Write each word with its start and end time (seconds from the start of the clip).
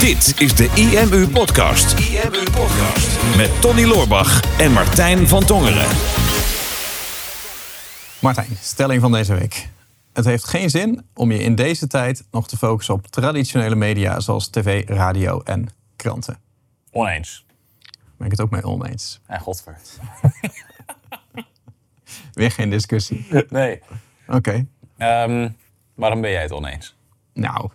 Dit 0.00 0.40
is 0.40 0.54
de 0.54 0.70
IMU 0.74 1.28
Podcast. 1.28 1.98
IMU 1.98 2.42
Podcast. 2.42 3.36
Met 3.36 3.60
Tony 3.60 3.84
Loorbach 3.84 4.58
en 4.58 4.72
Martijn 4.72 5.28
van 5.28 5.44
Tongeren. 5.44 5.86
Martijn, 8.20 8.56
stelling 8.60 9.00
van 9.00 9.12
deze 9.12 9.34
week. 9.34 9.68
Het 10.12 10.24
heeft 10.24 10.44
geen 10.44 10.70
zin 10.70 11.06
om 11.14 11.32
je 11.32 11.38
in 11.38 11.54
deze 11.54 11.86
tijd 11.86 12.24
nog 12.30 12.48
te 12.48 12.56
focussen 12.56 12.94
op 12.94 13.06
traditionele 13.06 13.74
media 13.74 14.20
zoals 14.20 14.48
tv, 14.48 14.88
radio 14.88 15.40
en 15.42 15.68
kranten. 15.96 16.38
Oneens. 16.90 17.44
Ben 18.16 18.26
ik 18.26 18.32
het 18.32 18.40
ook 18.40 18.50
mee 18.50 18.62
oneens. 18.62 19.20
En 19.26 19.40
godver. 19.40 19.76
Weer 22.32 22.50
geen 22.50 22.70
discussie. 22.70 23.26
Nee. 23.48 23.82
Oké. 24.28 24.66
Ehm, 24.96 25.48
waarom 25.94 26.20
ben 26.20 26.30
jij 26.30 26.42
het 26.42 26.52
oneens? 26.52 26.96
Nou, 27.32 27.70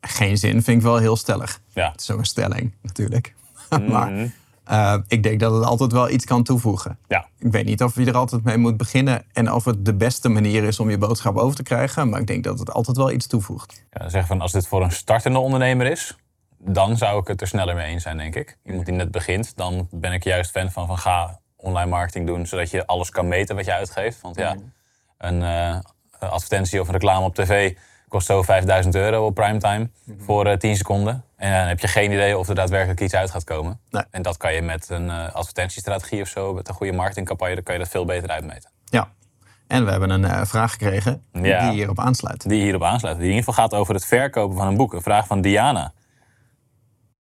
geen 0.00 0.36
zin 0.36 0.62
vind 0.62 0.76
ik 0.76 0.82
wel 0.82 0.96
heel 0.96 1.16
stellig. 1.16 1.60
Ja. 1.72 1.90
Het 1.90 2.00
is 2.00 2.10
ook 2.10 2.18
een 2.18 2.24
stelling, 2.24 2.74
natuurlijk. 2.82 3.34
maar 3.88 4.32
uh, 4.70 4.96
ik 5.08 5.22
denk 5.22 5.40
dat 5.40 5.54
het 5.54 5.64
altijd 5.64 5.92
wel 5.92 6.10
iets 6.10 6.24
kan 6.24 6.42
toevoegen. 6.42 6.98
Ja. 7.08 7.26
Ik 7.38 7.52
weet 7.52 7.64
niet 7.64 7.82
of 7.82 7.94
je 7.94 8.06
er 8.06 8.16
altijd 8.16 8.44
mee 8.44 8.56
moet 8.56 8.76
beginnen 8.76 9.24
en 9.32 9.52
of 9.52 9.64
het 9.64 9.84
de 9.84 9.94
beste 9.94 10.28
manier 10.28 10.64
is 10.64 10.80
om 10.80 10.90
je 10.90 10.98
boodschap 10.98 11.36
over 11.36 11.56
te 11.56 11.62
krijgen. 11.62 12.08
Maar 12.08 12.20
ik 12.20 12.26
denk 12.26 12.44
dat 12.44 12.58
het 12.58 12.72
altijd 12.72 12.96
wel 12.96 13.10
iets 13.10 13.26
toevoegt. 13.26 13.84
Ja, 13.90 14.08
zeg 14.08 14.26
van 14.26 14.40
als 14.40 14.52
dit 14.52 14.66
voor 14.66 14.82
een 14.82 14.92
startende 14.92 15.38
ondernemer 15.38 15.86
is, 15.86 16.16
dan 16.58 16.96
zou 16.96 17.20
ik 17.20 17.26
het 17.26 17.40
er 17.40 17.46
sneller 17.46 17.74
mee 17.74 17.86
eens 17.86 18.02
zijn, 18.02 18.16
denk 18.16 18.34
ik. 18.34 18.58
Iemand 18.64 18.86
die 18.86 18.94
net 18.94 19.10
begint, 19.10 19.56
dan 19.56 19.88
ben 19.90 20.12
ik 20.12 20.24
juist 20.24 20.50
fan 20.50 20.70
van, 20.70 20.86
van 20.86 20.98
ga 20.98 21.40
online 21.56 21.90
marketing 21.90 22.26
doen, 22.26 22.46
zodat 22.46 22.70
je 22.70 22.86
alles 22.86 23.10
kan 23.10 23.28
meten 23.28 23.56
wat 23.56 23.64
je 23.64 23.72
uitgeeft. 23.72 24.20
Want 24.20 24.36
ja, 24.36 24.56
een 25.18 25.40
uh, 25.40 25.78
advertentie 26.18 26.80
of 26.80 26.86
een 26.86 26.92
reclame 26.92 27.24
op 27.24 27.34
tv 27.34 27.76
kost 28.10 28.26
zo 28.26 28.42
5000 28.42 28.94
euro 28.94 29.26
op 29.26 29.34
primetime 29.34 29.90
voor 30.18 30.46
uh, 30.46 30.52
10 30.52 30.76
seconden. 30.76 31.24
En 31.36 31.50
dan 31.58 31.68
heb 31.68 31.80
je 31.80 31.88
geen 31.88 32.12
idee 32.12 32.38
of 32.38 32.48
er 32.48 32.54
daadwerkelijk 32.54 33.00
iets 33.00 33.14
uit 33.14 33.30
gaat 33.30 33.44
komen. 33.44 33.80
Nee. 33.90 34.02
En 34.10 34.22
dat 34.22 34.36
kan 34.36 34.54
je 34.54 34.62
met 34.62 34.88
een 34.88 35.06
uh, 35.06 35.34
advertentiestrategie 35.34 36.22
of 36.22 36.28
zo, 36.28 36.54
met 36.54 36.68
een 36.68 36.74
goede 36.74 36.92
marketingcampagne, 36.92 37.54
dan 37.54 37.64
kan 37.64 37.74
je 37.74 37.80
dat 37.80 37.88
veel 37.90 38.04
beter 38.04 38.28
uitmeten. 38.28 38.70
Ja. 38.84 39.12
En 39.66 39.84
we 39.84 39.90
hebben 39.90 40.10
een 40.10 40.22
uh, 40.22 40.44
vraag 40.44 40.70
gekregen 40.72 41.24
Ja. 41.32 41.60
die 41.60 41.70
hierop 41.70 41.98
aansluit. 41.98 42.48
Die 42.48 42.62
hierop 42.62 42.82
aansluit. 42.82 43.16
Die 43.16 43.24
in 43.24 43.30
ieder 43.34 43.44
geval 43.44 43.64
gaat 43.64 43.74
over 43.74 43.94
het 43.94 44.04
verkopen 44.04 44.56
van 44.56 44.66
een 44.66 44.76
boek. 44.76 44.92
Een 44.92 45.02
vraag 45.02 45.26
van 45.26 45.40
Diana. 45.40 45.92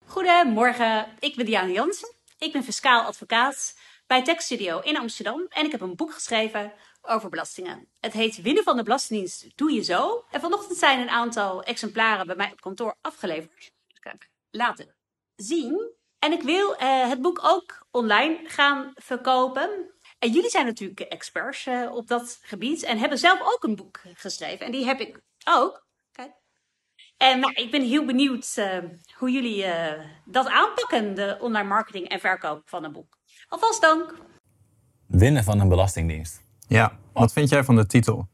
Goedemorgen, 0.06 1.06
ik 1.20 1.36
ben 1.36 1.46
Diana 1.46 1.72
Jansen. 1.72 2.14
Ik 2.38 2.52
ben 2.52 2.64
fiscaal 2.64 3.04
advocaat 3.04 3.76
bij 4.08 4.24
Tech 4.24 4.42
Studio 4.42 4.80
in 4.80 4.98
Amsterdam. 4.98 5.46
En 5.50 5.66
ik 5.66 5.72
heb 5.72 5.82
een 5.82 5.96
boek 5.96 6.14
geschreven 6.14 6.72
over 7.08 7.30
belastingen. 7.30 7.88
Het 8.00 8.14
heet 8.14 8.42
Winnen 8.42 8.64
van 8.64 8.78
de 8.78 8.84
Belastingdienst 8.84 9.58
doe 9.58 9.72
je 9.72 9.82
zo. 9.82 10.26
En 10.32 10.42
vanochtend 10.42 10.78
zijn 10.78 11.00
een 11.00 11.10
aantal 11.10 11.64
exemplaren 11.64 12.28
bij 12.28 12.36
mij 12.36 12.52
op 12.52 12.62
kantoor 12.62 12.96
afgeleverd. 13.02 13.72
Dus 13.88 14.00
even 14.04 14.20
laten 14.50 14.96
zien. 15.36 15.96
En 16.20 16.32
ik 16.32 16.42
wil 16.42 16.72
uh, 16.72 17.10
het 17.10 17.22
boek 17.22 17.40
ook 17.44 17.88
online 17.92 18.40
gaan 18.44 18.92
verkopen. 18.96 19.70
En 20.20 20.32
jullie 20.32 20.50
zijn 20.50 20.66
natuurlijk 20.66 21.00
experts 21.00 21.66
uh, 21.66 21.92
op 21.92 22.08
dat 22.08 22.40
gebied 22.42 22.84
en 22.84 22.98
hebben 22.98 23.18
zelf 23.18 23.42
ook 23.42 23.64
een 23.64 23.76
boek 23.76 24.02
geschreven. 24.14 24.66
En 24.66 24.72
die 24.72 24.86
heb 24.86 25.00
ik 25.00 25.22
ook. 25.46 25.86
Kijk. 26.12 26.32
En 27.18 27.40
nou, 27.40 27.54
ik 27.54 27.72
ben 27.72 27.82
heel 27.82 28.06
benieuwd 28.06 28.56
uh, 28.60 28.78
hoe 29.14 29.32
jullie 29.32 29.66
dat 30.26 30.48
aanpakken, 30.48 31.16
de 31.16 31.38
online 31.40 31.68
marketing 31.68 32.08
en 32.08 32.20
verkoop 32.20 32.62
van 32.70 32.84
een 32.84 32.92
boek. 32.92 33.18
Alvast 33.48 33.82
dank. 33.82 34.14
Winnen 35.08 35.44
van 35.44 35.60
een 35.60 35.70
belastingdienst. 35.70 36.47
Ja, 36.68 36.98
wat 37.14 37.34
vind 37.34 37.50
jij 37.50 37.64
van 37.64 37.76
de 37.76 37.86
titel? 37.86 38.28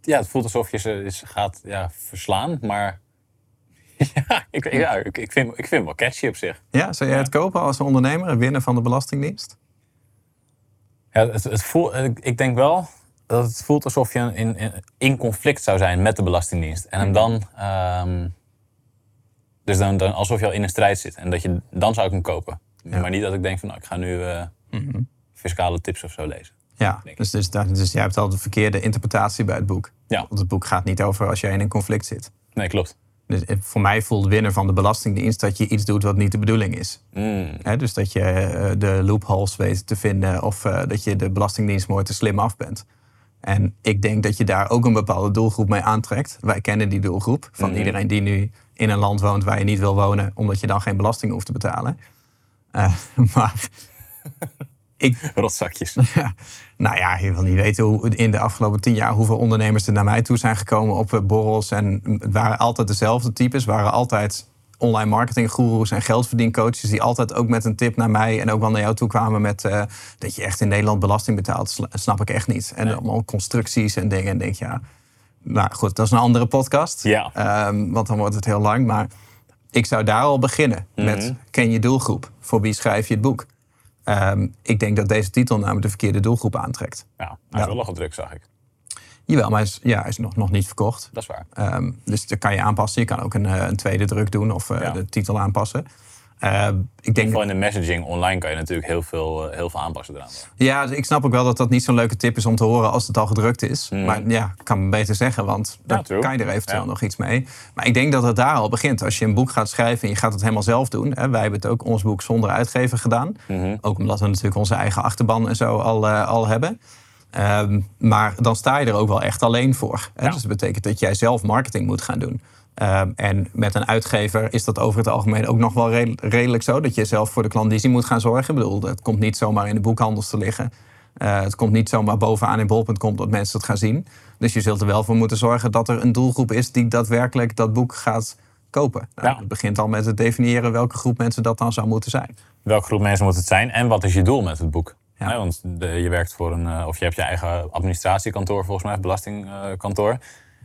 Ja, 0.00 0.18
het 0.18 0.28
voelt 0.28 0.44
alsof 0.44 0.70
je 0.70 0.78
ze 0.78 1.10
gaat 1.24 1.60
ja, 1.64 1.90
verslaan, 1.90 2.58
maar 2.62 3.00
ja, 4.28 4.46
ik, 4.50 4.72
ja 4.72 4.94
ik, 4.94 5.18
ik, 5.18 5.32
vind, 5.32 5.48
ik 5.48 5.54
vind 5.54 5.70
het 5.70 5.84
wel 5.84 5.94
catchy 5.94 6.26
op 6.26 6.36
zich. 6.36 6.62
Ja, 6.70 6.92
zou 6.92 7.10
jij 7.10 7.18
het 7.18 7.28
kopen 7.28 7.60
als 7.60 7.80
ondernemer, 7.80 8.38
winnen 8.38 8.62
van 8.62 8.74
de 8.74 8.80
Belastingdienst? 8.80 9.58
Ja, 11.12 11.28
het, 11.28 11.44
het 11.44 11.62
voelt, 11.62 11.94
ik 12.20 12.38
denk 12.38 12.56
wel 12.56 12.88
dat 13.26 13.44
het 13.44 13.64
voelt 13.64 13.84
alsof 13.84 14.12
je 14.12 14.30
in, 14.34 14.56
in, 14.56 14.72
in 14.98 15.16
conflict 15.16 15.62
zou 15.62 15.78
zijn 15.78 16.02
met 16.02 16.16
de 16.16 16.22
Belastingdienst. 16.22 16.84
En 16.84 17.00
hem 17.00 17.12
dan, 17.12 17.42
um, 18.08 18.34
dus 19.64 19.78
dan, 19.78 19.96
dan 19.96 20.14
alsof 20.14 20.40
je 20.40 20.46
al 20.46 20.52
in 20.52 20.62
een 20.62 20.68
strijd 20.68 20.98
zit. 20.98 21.14
En 21.14 21.30
dat 21.30 21.42
je, 21.42 21.60
dan 21.70 21.94
zou 21.94 22.06
ik 22.06 22.12
hem 22.12 22.22
kopen. 22.22 22.60
Ja. 22.82 23.00
Maar 23.00 23.10
niet 23.10 23.22
dat 23.22 23.34
ik 23.34 23.42
denk 23.42 23.58
van, 23.58 23.68
nou, 23.68 23.80
ik 23.80 23.86
ga 23.86 23.96
nu 23.96 24.18
uh, 24.18 24.42
mm-hmm. 24.70 25.08
Fiscale 25.44 25.80
tips 25.80 26.04
of 26.04 26.12
zo 26.12 26.26
lezen. 26.26 26.54
Ja, 26.76 27.02
dus, 27.14 27.30
dus, 27.30 27.50
dus 27.50 27.92
jij 27.92 28.02
hebt 28.02 28.16
al 28.16 28.28
de 28.28 28.38
verkeerde 28.38 28.80
interpretatie 28.80 29.44
bij 29.44 29.56
het 29.56 29.66
boek. 29.66 29.90
Ja. 30.08 30.26
Want 30.28 30.38
het 30.38 30.48
boek 30.48 30.64
gaat 30.66 30.84
niet 30.84 31.02
over 31.02 31.28
als 31.28 31.40
jij 31.40 31.52
in 31.52 31.60
een 31.60 31.68
conflict 31.68 32.06
zit. 32.06 32.30
Nee, 32.52 32.68
klopt. 32.68 32.96
Dus 33.26 33.42
voor 33.60 33.80
mij 33.80 34.02
voelt 34.02 34.26
winnen 34.26 34.52
van 34.52 34.66
de 34.66 34.72
Belastingdienst 34.72 35.40
dat 35.40 35.56
je 35.56 35.68
iets 35.68 35.84
doet 35.84 36.02
wat 36.02 36.16
niet 36.16 36.32
de 36.32 36.38
bedoeling 36.38 36.78
is. 36.78 37.04
Mm. 37.12 37.56
He, 37.62 37.76
dus 37.76 37.94
dat 37.94 38.12
je 38.12 38.20
uh, 38.20 38.70
de 38.78 39.02
loopholes 39.02 39.56
weet 39.56 39.86
te 39.86 39.96
vinden 39.96 40.42
of 40.42 40.64
uh, 40.64 40.82
dat 40.86 41.04
je 41.04 41.16
de 41.16 41.30
Belastingdienst 41.30 41.88
mooi 41.88 42.04
te 42.04 42.14
slim 42.14 42.38
af 42.38 42.56
bent. 42.56 42.84
En 43.40 43.74
ik 43.80 44.02
denk 44.02 44.22
dat 44.22 44.36
je 44.36 44.44
daar 44.44 44.70
ook 44.70 44.84
een 44.84 44.92
bepaalde 44.92 45.30
doelgroep 45.30 45.68
mee 45.68 45.80
aantrekt. 45.80 46.38
Wij 46.40 46.60
kennen 46.60 46.88
die 46.88 47.00
doelgroep 47.00 47.48
van 47.52 47.68
Mhm. 47.68 47.78
iedereen 47.78 48.06
die 48.06 48.20
nu 48.20 48.50
in 48.74 48.90
een 48.90 48.98
land 48.98 49.20
woont 49.20 49.44
waar 49.44 49.58
je 49.58 49.64
niet 49.64 49.78
wil 49.78 49.94
wonen, 49.94 50.30
omdat 50.34 50.60
je 50.60 50.66
dan 50.66 50.80
geen 50.80 50.96
belasting 50.96 51.32
hoeft 51.32 51.46
te 51.46 51.52
betalen. 51.52 51.98
Uh, 52.72 52.94
maar 53.34 53.68
ik, 54.96 55.30
Rotzakjes. 55.34 55.96
ja, 56.14 56.34
nou 56.76 56.96
ja, 56.96 57.16
je 57.18 57.32
wil 57.32 57.42
niet 57.42 57.54
weten 57.54 57.84
hoe 57.84 58.08
in 58.08 58.30
de 58.30 58.38
afgelopen 58.38 58.80
tien 58.80 58.94
jaar 58.94 59.12
hoeveel 59.12 59.38
ondernemers 59.38 59.86
er 59.86 59.92
naar 59.92 60.04
mij 60.04 60.22
toe 60.22 60.36
zijn 60.36 60.56
gekomen 60.56 60.94
op 60.94 61.22
borrels. 61.24 61.70
En 61.70 62.00
het 62.20 62.32
waren 62.32 62.58
altijd 62.58 62.88
dezelfde 62.88 63.32
types, 63.32 63.64
waren 63.64 63.92
altijd 63.92 64.52
online 64.78 65.10
marketing 65.10 65.50
goeroes 65.50 65.90
en 65.90 66.02
geldverdiencoaches 66.02 66.90
die 66.90 67.02
altijd 67.02 67.34
ook 67.34 67.48
met 67.48 67.64
een 67.64 67.76
tip 67.76 67.96
naar 67.96 68.10
mij 68.10 68.40
en 68.40 68.50
ook 68.50 68.60
wel 68.60 68.70
naar 68.70 68.80
jou 68.80 68.94
toe 68.94 69.08
kwamen 69.08 69.40
met 69.40 69.64
uh, 69.64 69.82
dat 70.18 70.34
je 70.34 70.44
echt 70.44 70.60
in 70.60 70.68
Nederland 70.68 71.00
belasting 71.00 71.36
betaalt. 71.36 71.78
Snap 71.92 72.20
ik 72.20 72.30
echt 72.30 72.46
niet. 72.46 72.72
En 72.76 72.84
nee. 72.84 72.94
allemaal 72.94 73.24
constructies 73.24 73.96
en 73.96 74.08
dingen. 74.08 74.30
En 74.30 74.38
denk 74.38 74.54
ja, 74.54 74.80
nou 75.42 75.68
goed, 75.72 75.96
dat 75.96 76.06
is 76.06 76.12
een 76.12 76.18
andere 76.18 76.46
podcast. 76.46 77.02
Ja. 77.02 77.66
Um, 77.68 77.92
want 77.92 78.06
dan 78.06 78.18
wordt 78.18 78.34
het 78.34 78.44
heel 78.44 78.60
lang. 78.60 78.86
Maar 78.86 79.06
ik 79.70 79.86
zou 79.86 80.04
daar 80.04 80.22
al 80.22 80.38
beginnen 80.38 80.86
met 80.94 81.16
Mhm. 81.22 81.32
ken 81.50 81.70
je 81.70 81.78
doelgroep? 81.78 82.30
Voor 82.40 82.60
wie 82.60 82.72
schrijf 82.72 83.08
je 83.08 83.14
het 83.14 83.22
boek? 83.22 83.46
Um, 84.04 84.54
ik 84.62 84.78
denk 84.80 84.96
dat 84.96 85.08
deze 85.08 85.30
titel 85.30 85.58
namelijk 85.58 85.82
de 85.82 85.88
verkeerde 85.88 86.20
doelgroep 86.20 86.56
aantrekt. 86.56 87.06
Ja, 87.18 87.38
hij 87.50 87.60
is 87.60 87.66
wel 87.66 87.78
al 87.78 87.84
gedrukt, 87.84 88.14
zag 88.14 88.32
ik. 88.34 88.40
Jawel, 89.24 89.48
maar 89.48 89.58
hij 89.58 89.68
is, 89.68 89.80
ja, 89.82 90.00
hij 90.00 90.08
is 90.08 90.18
nog, 90.18 90.36
nog 90.36 90.50
niet 90.50 90.66
verkocht. 90.66 91.10
Dat 91.12 91.22
is 91.22 91.28
waar. 91.28 91.74
Um, 91.76 92.00
dus 92.04 92.26
dat 92.26 92.38
kan 92.38 92.54
je 92.54 92.62
aanpassen. 92.62 93.00
Je 93.00 93.06
kan 93.06 93.20
ook 93.20 93.34
een, 93.34 93.44
een 93.44 93.76
tweede 93.76 94.04
druk 94.04 94.30
doen 94.30 94.50
of 94.50 94.70
uh, 94.70 94.80
Ja. 94.80 94.90
de 94.90 95.04
titel 95.04 95.40
aanpassen. 95.40 95.86
Uh, 96.44 96.68
ik 97.00 97.14
denk 97.14 97.26
Vooral 97.26 97.42
in 97.42 97.48
de 97.48 97.54
messaging 97.54 98.04
online 98.04 98.40
kan 98.40 98.50
je 98.50 98.56
natuurlijk 98.56 98.88
heel 98.88 99.02
veel, 99.02 99.48
uh, 99.50 99.56
heel 99.56 99.70
veel 99.70 99.80
aanpassen 99.80 100.14
eraan. 100.14 100.28
Ja, 100.56 100.86
dus 100.86 100.96
ik 100.96 101.04
snap 101.04 101.24
ook 101.24 101.32
wel 101.32 101.44
dat 101.44 101.56
dat 101.56 101.70
niet 101.70 101.84
zo'n 101.84 101.94
leuke 101.94 102.16
tip 102.16 102.36
is 102.36 102.46
om 102.46 102.56
te 102.56 102.64
horen 102.64 102.90
als 102.92 103.06
het 103.06 103.18
al 103.18 103.26
gedrukt 103.26 103.62
is. 103.62 103.88
Mhm. 103.90 104.04
Maar 104.04 104.22
ja, 104.26 104.52
ik 104.58 104.64
kan 104.64 104.84
me 104.84 104.90
beter 104.90 105.14
zeggen, 105.14 105.44
want 105.44 105.78
Ja, 105.86 105.94
dan 105.94 106.04
true. 106.04 106.18
kan 106.20 106.32
je 106.36 106.44
er 106.44 106.48
eventueel 106.50 106.80
Ja. 106.80 106.86
nog 106.86 107.02
iets 107.02 107.16
mee. 107.16 107.46
Maar 107.74 107.86
ik 107.86 107.94
denk 107.94 108.12
dat 108.12 108.22
het 108.22 108.36
daar 108.36 108.54
al 108.54 108.68
begint. 108.68 109.02
Als 109.02 109.18
je 109.18 109.24
een 109.24 109.34
boek 109.34 109.50
gaat 109.50 109.68
schrijven 109.68 110.02
en 110.02 110.08
je 110.08 110.20
gaat 110.20 110.32
het 110.32 110.40
helemaal 110.40 110.62
zelf 110.62 110.88
doen. 110.88 111.12
Hè, 111.14 111.28
wij 111.28 111.40
hebben 111.40 111.60
het 111.60 111.70
ook 111.70 111.84
ons 111.84 112.02
boek 112.02 112.22
zonder 112.22 112.50
uitgever 112.50 112.98
gedaan. 112.98 113.36
Mhm. 113.48 113.76
Ook 113.80 113.98
omdat 113.98 114.20
we 114.20 114.26
natuurlijk 114.26 114.56
onze 114.56 114.74
eigen 114.74 115.02
achterban 115.02 115.48
en 115.48 115.56
zo 115.56 115.78
al, 115.78 116.08
uh, 116.08 116.28
al 116.28 116.46
hebben. 116.46 116.80
Um, 117.38 117.88
maar 117.98 118.34
dan 118.40 118.56
sta 118.56 118.78
je 118.78 118.86
er 118.86 118.94
ook 118.94 119.08
wel 119.08 119.22
echt 119.22 119.42
alleen 119.42 119.74
voor. 119.74 120.10
Hè? 120.14 120.24
Ja. 120.24 120.30
Dus 120.30 120.40
dat 120.42 120.50
betekent 120.50 120.84
dat 120.84 120.98
jij 120.98 121.14
zelf 121.14 121.42
marketing 121.42 121.86
moet 121.86 122.02
gaan 122.02 122.18
doen. 122.18 122.40
Um, 122.82 123.12
en 123.16 123.48
met 123.52 123.74
een 123.74 123.88
uitgever 123.88 124.52
is 124.52 124.64
dat 124.64 124.78
over 124.78 124.98
het 124.98 125.08
algemeen 125.08 125.46
ook 125.46 125.58
nog 125.58 125.72
wel 125.72 125.90
redelijk, 125.90 126.20
redelijk 126.20 126.62
zo. 126.62 126.80
Dat 126.80 126.94
je 126.94 127.04
zelf 127.04 127.30
voor 127.30 127.42
de 127.42 127.48
klandizie 127.48 127.90
moet 127.90 128.04
gaan 128.04 128.20
zorgen. 128.20 128.54
Ik 128.54 128.60
bedoel, 128.60 128.82
het 128.82 129.02
komt 129.02 129.18
niet 129.18 129.36
zomaar 129.36 129.68
in 129.68 129.74
de 129.74 129.80
boekhandels 129.80 130.30
te 130.30 130.38
liggen. 130.38 130.72
Uh, 131.18 131.40
het 131.40 131.54
komt 131.54 131.72
niet 131.72 131.88
zomaar 131.88 132.16
bovenaan 132.16 132.60
in 132.60 132.66
bol.com 132.66 133.16
dat 133.16 133.30
mensen 133.30 133.58
het 133.58 133.66
gaan 133.66 133.76
zien. 133.76 134.06
Dus 134.38 134.52
je 134.52 134.60
zult 134.60 134.80
er 134.80 134.86
wel 134.86 135.04
voor 135.04 135.16
moeten 135.16 135.36
zorgen 135.36 135.70
dat 135.72 135.88
er 135.88 136.02
een 136.02 136.12
doelgroep 136.12 136.52
is 136.52 136.72
die 136.72 136.88
daadwerkelijk 136.88 137.56
dat 137.56 137.72
boek 137.72 137.94
gaat 137.94 138.36
kopen. 138.70 139.08
Nou, 139.14 139.28
Ja. 139.28 139.38
Het 139.38 139.48
begint 139.48 139.78
al 139.78 139.88
met 139.88 140.06
het 140.06 140.16
definiëren 140.16 140.72
welke 140.72 140.96
groep 140.96 141.18
mensen 141.18 141.42
dat 141.42 141.58
dan 141.58 141.72
zou 141.72 141.86
moeten 141.86 142.10
zijn. 142.10 142.36
Welke 142.62 142.86
groep 142.86 143.00
mensen 143.00 143.24
moet 143.24 143.36
het 143.36 143.46
zijn 143.46 143.70
en 143.70 143.88
wat 143.88 144.04
is 144.04 144.14
je 144.14 144.22
doel 144.22 144.42
met 144.42 144.58
het 144.58 144.70
boek? 144.70 144.94
Ja. 145.18 145.36
Want 145.36 145.60
de, 145.64 145.86
je 145.86 146.08
werkt 146.08 146.34
voor 146.34 146.52
een, 146.52 146.66
uh, 146.66 146.84
of 146.86 146.98
je 146.98 147.04
hebt 147.04 147.16
je 147.16 147.22
eigen 147.22 147.72
administratiekantoor 147.72 148.64
volgens 148.64 148.86
mij, 148.86 149.00
belastingkantoor. 149.00 150.18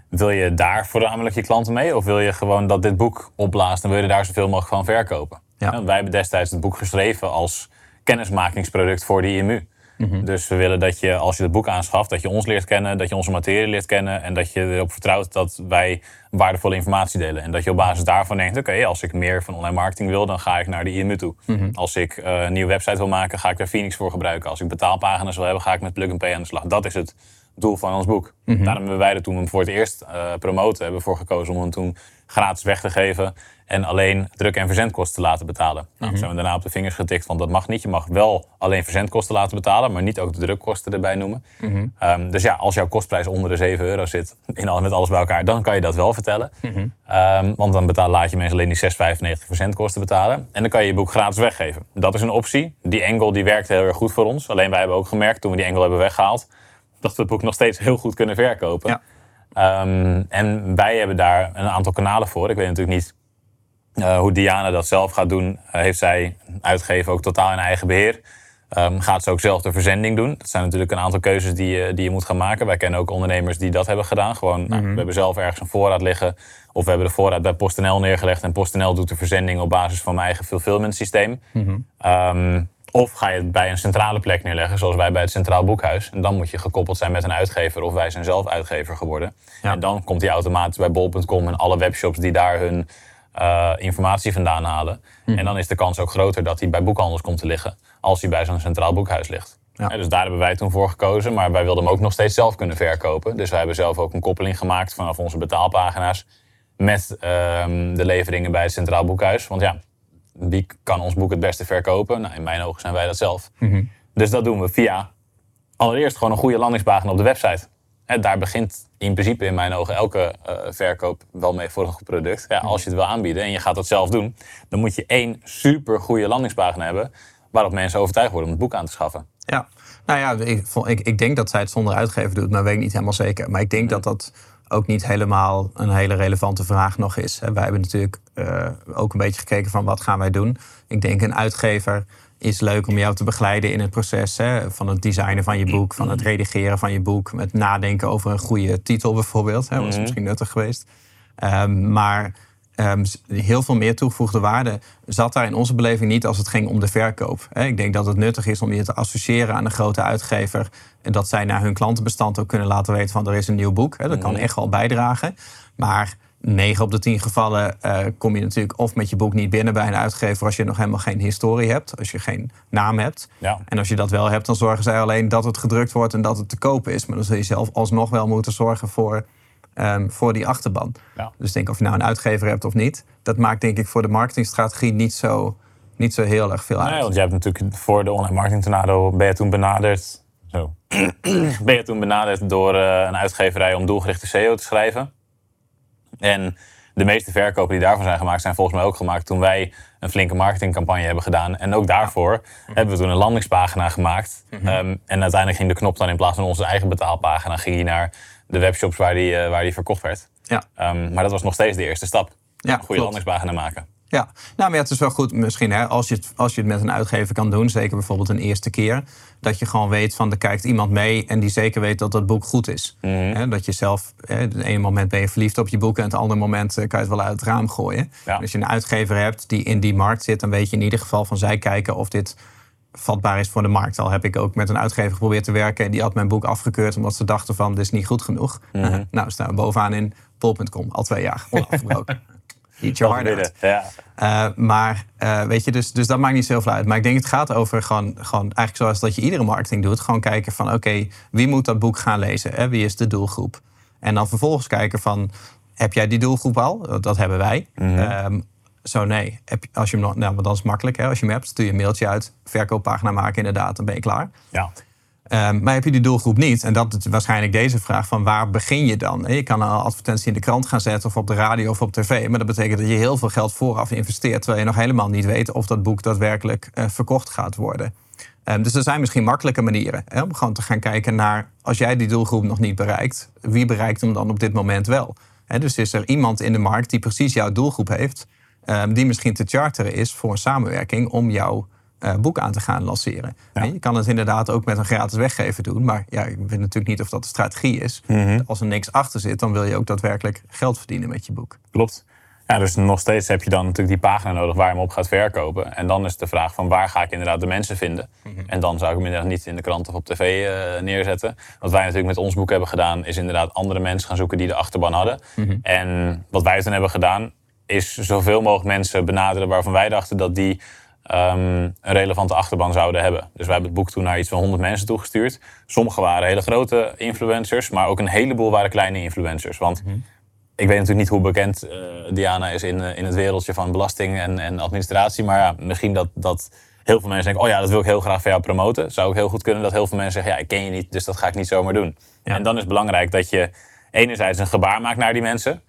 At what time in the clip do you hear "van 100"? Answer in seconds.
324.30-324.62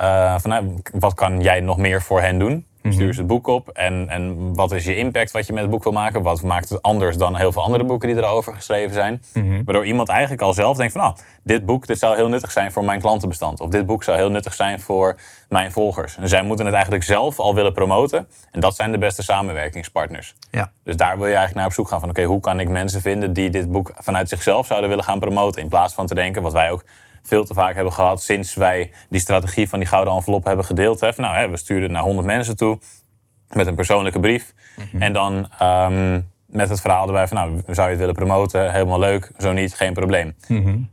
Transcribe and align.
Uh, 0.00 0.38
van, 0.38 0.50
nou, 0.50 0.74
wat 0.92 1.14
kan 1.14 1.40
jij 1.40 1.60
nog 1.60 1.76
meer 1.76 2.02
voor 2.02 2.20
hen 2.20 2.38
doen? 2.38 2.66
Stuur 2.92 3.14
ze 3.14 3.18
het 3.18 3.28
boek 3.28 3.46
op. 3.46 3.68
En, 3.68 4.08
en 4.08 4.54
wat 4.54 4.72
is 4.72 4.84
je 4.84 4.96
impact 4.96 5.30
wat 5.30 5.46
je 5.46 5.52
met 5.52 5.62
het 5.62 5.70
boek 5.70 5.82
wil 5.82 5.92
maken? 5.92 6.22
Wat 6.22 6.42
maakt 6.42 6.68
het 6.68 6.82
anders 6.82 7.16
dan 7.16 7.36
heel 7.36 7.52
veel 7.52 7.62
andere 7.62 7.84
boeken 7.84 8.08
die 8.08 8.16
erover 8.16 8.54
geschreven 8.54 8.94
zijn? 8.94 9.22
Waardoor 9.64 9.86
iemand 9.86 10.08
eigenlijk 10.08 10.42
al 10.42 10.52
zelf 10.52 10.76
denkt 10.76 10.92
van... 10.92 11.02
Oh, 11.02 11.12
dit 11.42 11.66
boek 11.66 11.86
dit 11.86 11.98
zou 11.98 12.16
heel 12.16 12.28
nuttig 12.28 12.52
zijn 12.52 12.72
voor 12.72 12.84
mijn 12.84 13.00
klantenbestand. 13.00 13.60
Of 13.60 13.68
dit 13.68 13.86
boek 13.86 14.04
zou 14.04 14.16
heel 14.16 14.30
nuttig 14.30 14.54
zijn 14.54 14.80
voor 14.80 15.16
mijn 15.48 15.72
volgers. 15.72 16.16
En 16.16 16.28
zij 16.28 16.42
moeten 16.42 16.64
het 16.64 16.74
eigenlijk 16.74 17.04
zelf 17.04 17.38
al 17.38 17.54
willen 17.54 17.72
promoten. 17.72 18.28
En 18.50 18.60
dat 18.60 18.76
zijn 18.76 18.92
de 18.92 18.98
beste 18.98 19.22
samenwerkingspartners. 19.22 20.34
Ja. 20.50 20.72
Dus 20.84 20.96
daar 20.96 21.16
wil 21.16 21.26
je 21.26 21.34
eigenlijk 21.34 21.56
naar 21.56 21.66
op 21.66 21.72
zoek 21.72 21.88
gaan 21.88 22.00
van... 22.00 22.08
oké, 22.08 22.22
hoe 22.22 22.40
kan 22.40 22.60
ik 22.60 22.68
mensen 22.68 23.00
vinden 23.00 23.32
die 23.32 23.50
dit 23.50 23.70
boek 23.70 23.92
vanuit 23.94 24.28
zichzelf 24.28 24.66
zouden 24.66 24.88
willen 24.88 25.04
gaan 25.04 25.20
promoten? 25.20 25.62
In 25.62 25.68
plaats 25.68 25.94
van 25.94 26.06
te 26.06 26.14
denken, 26.14 26.42
wat 26.42 26.52
wij 26.52 26.70
ook 26.70 26.84
veel 27.26 27.44
te 27.44 27.54
vaak 27.54 27.74
hebben 27.74 27.92
gehad 27.92 28.22
sinds 28.22 28.54
wij 28.54 28.90
die 29.08 29.20
strategie 29.20 29.68
van 29.68 29.78
die 29.78 29.88
gouden 29.88 30.14
envelop 30.14 30.44
hebben 30.44 30.64
gedeeld. 30.64 31.00
Hè. 31.00 31.10
Nou, 31.16 31.36
hè, 31.36 31.48
we 31.48 31.56
sturen 31.56 31.82
het 31.82 31.92
naar 31.92 32.02
100 32.02 32.26
mensen 32.26 32.56
toe 32.56 32.78
met 33.52 33.66
een 33.66 33.74
persoonlijke 33.74 34.20
brief. 34.20 34.54
En 34.98 35.12
dan 35.12 35.48
ehm, 35.58 36.20
met 36.46 36.68
het 36.68 36.80
verhaal 36.80 37.06
erbij 37.06 37.28
van, 37.28 37.36
nou, 37.36 37.60
zou 37.66 37.82
je 37.82 37.90
het 37.90 37.98
willen 37.98 38.14
promoten? 38.14 38.72
Helemaal 38.72 38.98
leuk. 38.98 39.30
Zo 39.38 39.52
niet, 39.52 39.74
geen 39.74 39.92
probleem. 39.92 40.34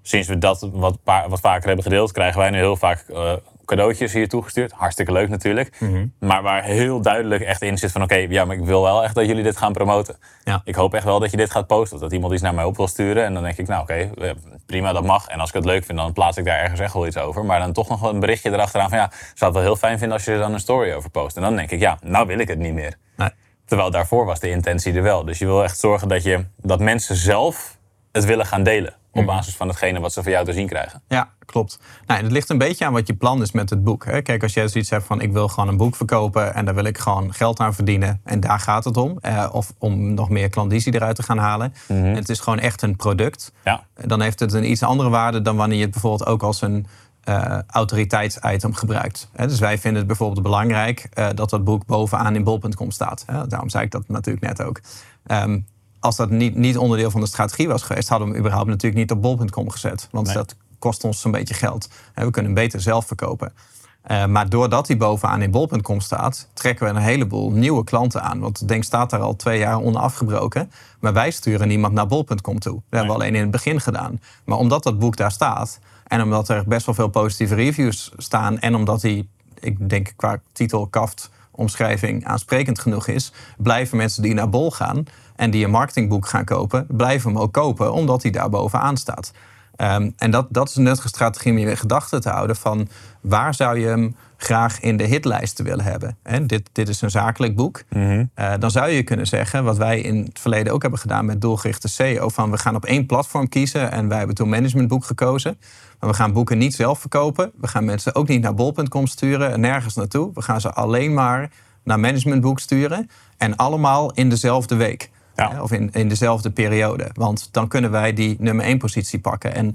Sinds 0.02 0.28
we 0.28 0.38
dat 0.38 0.70
wat, 0.72 0.98
wat 1.04 1.40
vaker 1.40 1.68
hebben 1.68 1.84
gedeeld, 1.84 2.12
krijgen 2.12 2.40
wij 2.40 2.50
nu 2.50 2.58
heel 2.58 2.76
vaak 2.76 3.06
eh, 3.10 3.34
cadeautjes 3.66 4.14
hier 4.14 4.30
toegestuurd. 4.30 4.72
Hartstikke 4.72 5.12
leuk 5.12 5.30
natuurlijk. 5.30 5.78
Maar 6.20 6.42
waar 6.42 6.64
heel 6.64 7.02
duidelijk 7.02 7.44
echt 7.44 7.62
in 7.62 7.78
zit 7.78 7.92
van... 7.92 8.02
oké, 8.02 8.16
ja, 8.16 8.46
maar 8.46 8.56
ik 8.56 8.64
wil 8.64 8.82
wel 8.82 9.04
echt 9.04 9.16
dat 9.16 9.26
jullie 9.26 9.44
dit 9.44 9.58
gaan 9.58 9.74
promoten. 9.74 10.16
Ja. 10.44 10.62
Ik 10.64 10.76
hoop 10.76 10.94
echt 10.94 11.04
wel 11.04 11.20
dat 11.20 11.32
je 11.32 11.38
dit 11.38 11.52
gaat 11.52 11.68
posten. 11.68 12.00
Dat 12.00 12.12
iemand 12.12 12.34
iets 12.34 12.42
naar 12.42 12.54
mij 12.54 12.64
op 12.64 12.78
wil 12.78 12.88
sturen. 12.88 13.26
En 13.26 13.34
dan 13.34 13.44
denk 13.44 13.58
ik, 13.58 13.68
nou 13.68 13.82
oké, 13.82 13.94
eh, 13.94 14.32
prima, 14.66 14.94
dat 14.94 15.04
mag. 15.04 15.28
En 15.28 15.40
als 15.40 15.50
ik 15.50 15.56
het 15.56 15.66
leuk 15.66 15.86
vind, 15.86 15.98
dan 15.98 16.14
plaats 16.14 16.38
ik 16.38 16.46
daar 16.46 16.60
ergens 16.60 16.80
echt 16.80 16.94
wel 16.94 17.08
iets 17.08 17.18
over. 17.18 17.46
Maar 17.46 17.60
dan 17.60 17.74
toch 17.74 17.90
nog 17.90 18.02
een 18.02 18.20
berichtje 18.20 18.52
erachteraan 18.52 18.90
van... 18.90 18.98
ja, 18.98 19.06
ik 19.06 19.32
zou 19.34 19.52
het 19.52 19.54
wel 19.54 19.62
heel 19.62 19.76
fijn 19.76 19.98
vinden 19.98 20.18
als 20.18 20.26
je 20.26 20.32
er 20.32 20.40
dan 20.40 20.54
een 20.54 20.60
story 20.60 20.94
over 20.94 21.10
post. 21.10 21.36
En 21.36 21.42
dan 21.42 21.56
denk 21.56 21.72
ik, 21.72 21.80
ja, 21.80 21.98
nou 22.02 22.28
wil 22.28 22.40
ik 22.40 22.48
het 22.48 22.60
niet 22.60 22.74
meer. 22.74 22.96
Nee. 23.16 23.30
Terwijl 23.66 23.92
daarvoor 23.92 24.26
was 24.26 24.40
de 24.40 24.50
intentie 24.50 24.94
er 24.94 25.04
wel. 25.04 25.26
Dus 25.26 25.40
je 25.40 25.46
wil 25.46 25.64
echt 25.64 25.80
zorgen 25.80 26.08
dat, 26.08 26.24
je, 26.24 26.46
dat 26.58 26.80
mensen 26.80 27.16
zelf 27.16 27.78
het 28.14 28.26
willen 28.26 28.46
gaan 28.46 28.64
delen. 28.64 28.94
Op 29.12 29.26
basis 29.26 29.56
van 29.56 29.68
hetgene 29.68 30.00
wat 30.00 30.14
ze 30.14 30.24
van 30.24 30.32
jou 30.32 30.46
te 30.46 30.54
zien 30.54 30.68
krijgen. 30.68 31.02
Ja, 31.08 31.30
klopt. 31.46 31.80
Nou, 32.06 32.20
en 32.20 32.26
het 32.26 32.34
ligt 32.34 32.50
een 32.50 32.58
beetje 32.58 32.86
aan 32.86 32.94
wat 32.94 33.08
je 33.08 33.14
plan 33.14 33.42
is 33.42 33.52
met 33.52 33.70
het 33.70 33.84
boek. 33.84 34.06
Hè. 34.06 34.22
Kijk, 34.22 34.44
als 34.44 34.54
jij 34.54 34.68
zoiets 34.68 34.90
hebt 34.90 35.06
van 35.06 35.22
ik 35.22 35.32
wil 35.32 35.48
gewoon 35.48 35.70
een 35.70 35.78
boek 35.78 35.96
verkopen 35.96 36.54
en 36.54 36.66
daar 36.66 36.76
wil 36.76 36.84
ik 36.84 36.98
gewoon 36.98 37.34
geld 37.34 37.60
aan 37.60 37.74
verdienen 37.74 38.22
en 38.24 38.40
daar 38.40 38.60
gaat 38.60 38.84
het 38.84 38.98
om. 38.98 39.18
Eh, 39.22 39.50
of 39.52 39.74
om 39.78 40.14
nog 40.14 40.30
meer 40.30 40.50
klandizie 40.50 40.94
eruit 40.94 41.16
te 41.16 41.24
gaan 41.24 41.38
halen. 41.38 41.74
En 41.88 42.16
het 42.16 42.30
is 42.30 42.40
gewoon 42.40 42.60
echt 42.60 42.82
een 42.82 42.96
product. 42.96 43.52
Ja. 43.64 43.84
Dan 44.06 44.22
heeft 44.22 44.40
het 44.40 44.54
een 44.54 44.70
iets 44.70 44.84
andere 44.84 45.10
waarde 45.10 45.42
dan 45.42 45.56
wanneer 45.56 45.78
je 45.78 45.84
het 45.84 45.92
bijvoorbeeld 45.92 46.30
ook 46.30 46.44
als 46.44 46.62
een 46.62 46.88
eh 47.24 47.60
autoriteits-item 47.68 48.74
gebruikt. 48.74 49.30
Hè, 49.34 49.48
dus 49.48 49.60
wij 49.60 49.78
vinden 49.78 49.98
het 49.98 50.08
bijvoorbeeld 50.08 50.44
belangrijk 50.44 51.08
eh, 51.14 51.28
dat 51.36 51.50
dat 51.50 51.64
boek 51.64 51.86
bovenaan 51.86 52.36
in 52.36 52.44
bol.com 52.44 52.92
staat. 52.92 53.24
Hè. 53.28 53.48
Daarom 53.48 53.70
zei 53.70 53.84
ik 53.84 53.92
dat 53.92 54.08
natuurlijk 54.08 54.46
net 54.46 54.62
ook. 54.62 54.80
Ehm, 55.26 55.60
als 56.04 56.16
dat 56.16 56.30
niet, 56.30 56.56
niet 56.56 56.78
onderdeel 56.78 57.12
van 57.12 57.22
de 57.22 57.28
strategie 57.28 57.68
was 57.68 57.82
geweest, 57.84 58.10
hadden 58.10 58.28
we 58.28 58.34
hem 58.34 58.44
überhaupt 58.44 58.70
natuurlijk 58.70 58.96
niet 59.02 59.12
op 59.12 59.22
bol.com 59.22 59.70
gezet. 59.70 60.08
Want 60.12 60.26
Nee. 60.26 60.36
dat 60.36 60.56
kost 60.80 61.04
ons 61.04 61.24
een 61.24 61.32
beetje 61.32 61.54
geld. 61.54 61.90
We 62.16 62.22
kunnen 62.32 62.52
hem 62.52 62.54
beter 62.54 62.82
zelf 62.82 63.06
verkopen. 63.06 63.54
Eh, 64.04 64.26
maar 64.26 64.50
doordat 64.50 64.88
hij 64.88 64.98
bovenaan 64.98 65.42
in 65.42 65.52
bol.com 65.52 66.00
staat, 66.00 66.48
trekken 66.54 66.86
we 66.86 66.92
een 66.94 67.06
heleboel 67.06 67.52
nieuwe 67.52 67.84
klanten 67.84 68.24
aan. 68.24 68.40
Want 68.40 68.68
Denk 68.68 68.84
staat 68.84 69.10
daar 69.10 69.20
al 69.20 69.36
twee 69.36 69.60
jaar 69.60 69.82
onafgebroken. 69.82 70.72
Maar 71.00 71.14
wij 71.14 71.32
sturen 71.32 71.68
niemand 71.68 71.94
naar 71.94 72.08
bol.com 72.08 72.60
toe. 72.60 72.74
Dat 72.74 72.84
hebben 72.90 73.08
we 73.08 73.22
alleen 73.22 73.36
in 73.36 73.42
het 73.42 73.52
begin 73.52 73.82
gedaan. 73.82 74.22
Maar 74.46 74.58
omdat 74.58 74.84
dat 74.84 75.00
boek 75.00 75.18
daar 75.18 75.32
staat 75.32 75.80
en 76.08 76.22
omdat 76.22 76.50
er 76.50 76.64
best 76.68 76.86
wel 76.86 76.96
veel 76.96 77.08
positieve 77.08 77.56
reviews 77.56 78.12
staan 78.18 78.60
en 78.60 78.76
omdat 78.76 79.02
hij, 79.02 79.28
ik 79.60 79.90
denk 79.90 80.14
qua 80.16 80.42
titel, 80.52 80.88
kaft, 80.88 81.30
omschrijving 81.52 82.26
aansprekend 82.26 82.80
genoeg 82.80 83.08
is, 83.08 83.32
blijven 83.58 83.98
mensen 83.98 84.22
die 84.22 84.34
naar 84.34 84.50
bol 84.50 84.72
gaan 84.72 85.04
en 85.36 85.52
die 85.52 85.66
een 85.66 85.72
marketingboek 85.72 86.28
gaan 86.28 86.46
kopen, 86.46 86.86
blijven 86.90 87.32
hem 87.32 87.40
ook 87.40 87.54
kopen 87.54 87.94
omdat 87.94 88.22
hij 88.22 88.32
daar 88.32 88.50
bovenaan 88.50 88.98
staat. 88.98 89.32
Ehm, 89.76 90.10
en 90.18 90.32
dat, 90.32 90.48
dat 90.50 90.70
is 90.70 90.76
een 90.76 90.84
nuttige 90.84 91.08
strategie 91.08 91.52
om 91.52 91.58
je 91.58 91.70
in 91.70 91.78
gedachten 91.78 92.22
te 92.22 92.30
houden 92.30 92.56
van 92.56 92.88
waar 93.22 93.54
zou 93.54 93.80
je 93.80 93.88
hem 93.88 94.16
graag 94.38 94.80
in 94.80 94.98
de 94.98 95.04
hitlijsten 95.04 95.66
willen 95.66 95.86
hebben. 95.86 96.18
Dit, 96.48 96.70
dit 96.72 96.90
is 96.90 97.02
een 97.02 97.10
zakelijk 97.10 97.56
boek. 97.56 97.84
Eh, 98.34 98.54
dan 98.60 98.72
zou 98.72 98.90
je 98.90 99.04
kunnen 99.04 99.28
zeggen, 99.28 99.64
wat 99.64 99.78
wij 99.78 100.02
in 100.02 100.18
het 100.18 100.40
verleden 100.40 100.74
ook 100.74 100.82
hebben 100.82 101.00
gedaan 101.00 101.26
met 101.26 101.42
doelgerichte 101.42 101.88
SEO, 101.88 102.30
van 102.30 102.52
we 102.52 102.58
gaan 102.58 102.76
op 102.76 102.86
één 102.86 103.06
platform 103.06 103.50
kiezen 103.50 103.92
en 103.92 104.08
wij 104.08 104.18
hebben 104.18 104.36
toen 104.36 104.50
managementboek 104.50 105.06
gekozen. 105.06 105.58
Maar 106.00 106.10
we 106.10 106.16
gaan 106.16 106.34
boeken 106.34 106.58
niet 106.58 106.76
zelf 106.76 107.00
verkopen. 107.00 107.52
We 107.62 107.68
gaan 107.68 107.86
mensen 107.86 108.16
ook 108.16 108.28
niet 108.28 108.42
naar 108.42 108.54
bol.com 108.54 109.08
sturen 109.08 109.52
en 109.52 109.60
nergens 109.60 109.96
naartoe. 109.96 110.32
We 110.34 110.42
gaan 110.42 110.62
ze 110.62 110.74
alleen 110.74 111.14
maar 111.14 111.52
naar 111.84 112.00
managementboek 112.00 112.60
sturen 112.60 113.10
en 113.38 113.56
allemaal 113.56 114.12
in 114.12 114.30
dezelfde 114.30 114.76
week. 114.76 115.10
Ja. 115.36 115.62
Of 115.62 115.72
in, 115.72 115.90
in 115.92 116.08
dezelfde 116.08 116.52
periode. 116.52 117.10
Want 117.14 117.48
dan 117.52 117.68
kunnen 117.68 117.92
wij 117.92 118.14
die 118.14 118.36
nummer 118.40 118.66
1 118.66 118.78
positie 118.78 119.20
pakken. 119.20 119.56
En 119.56 119.74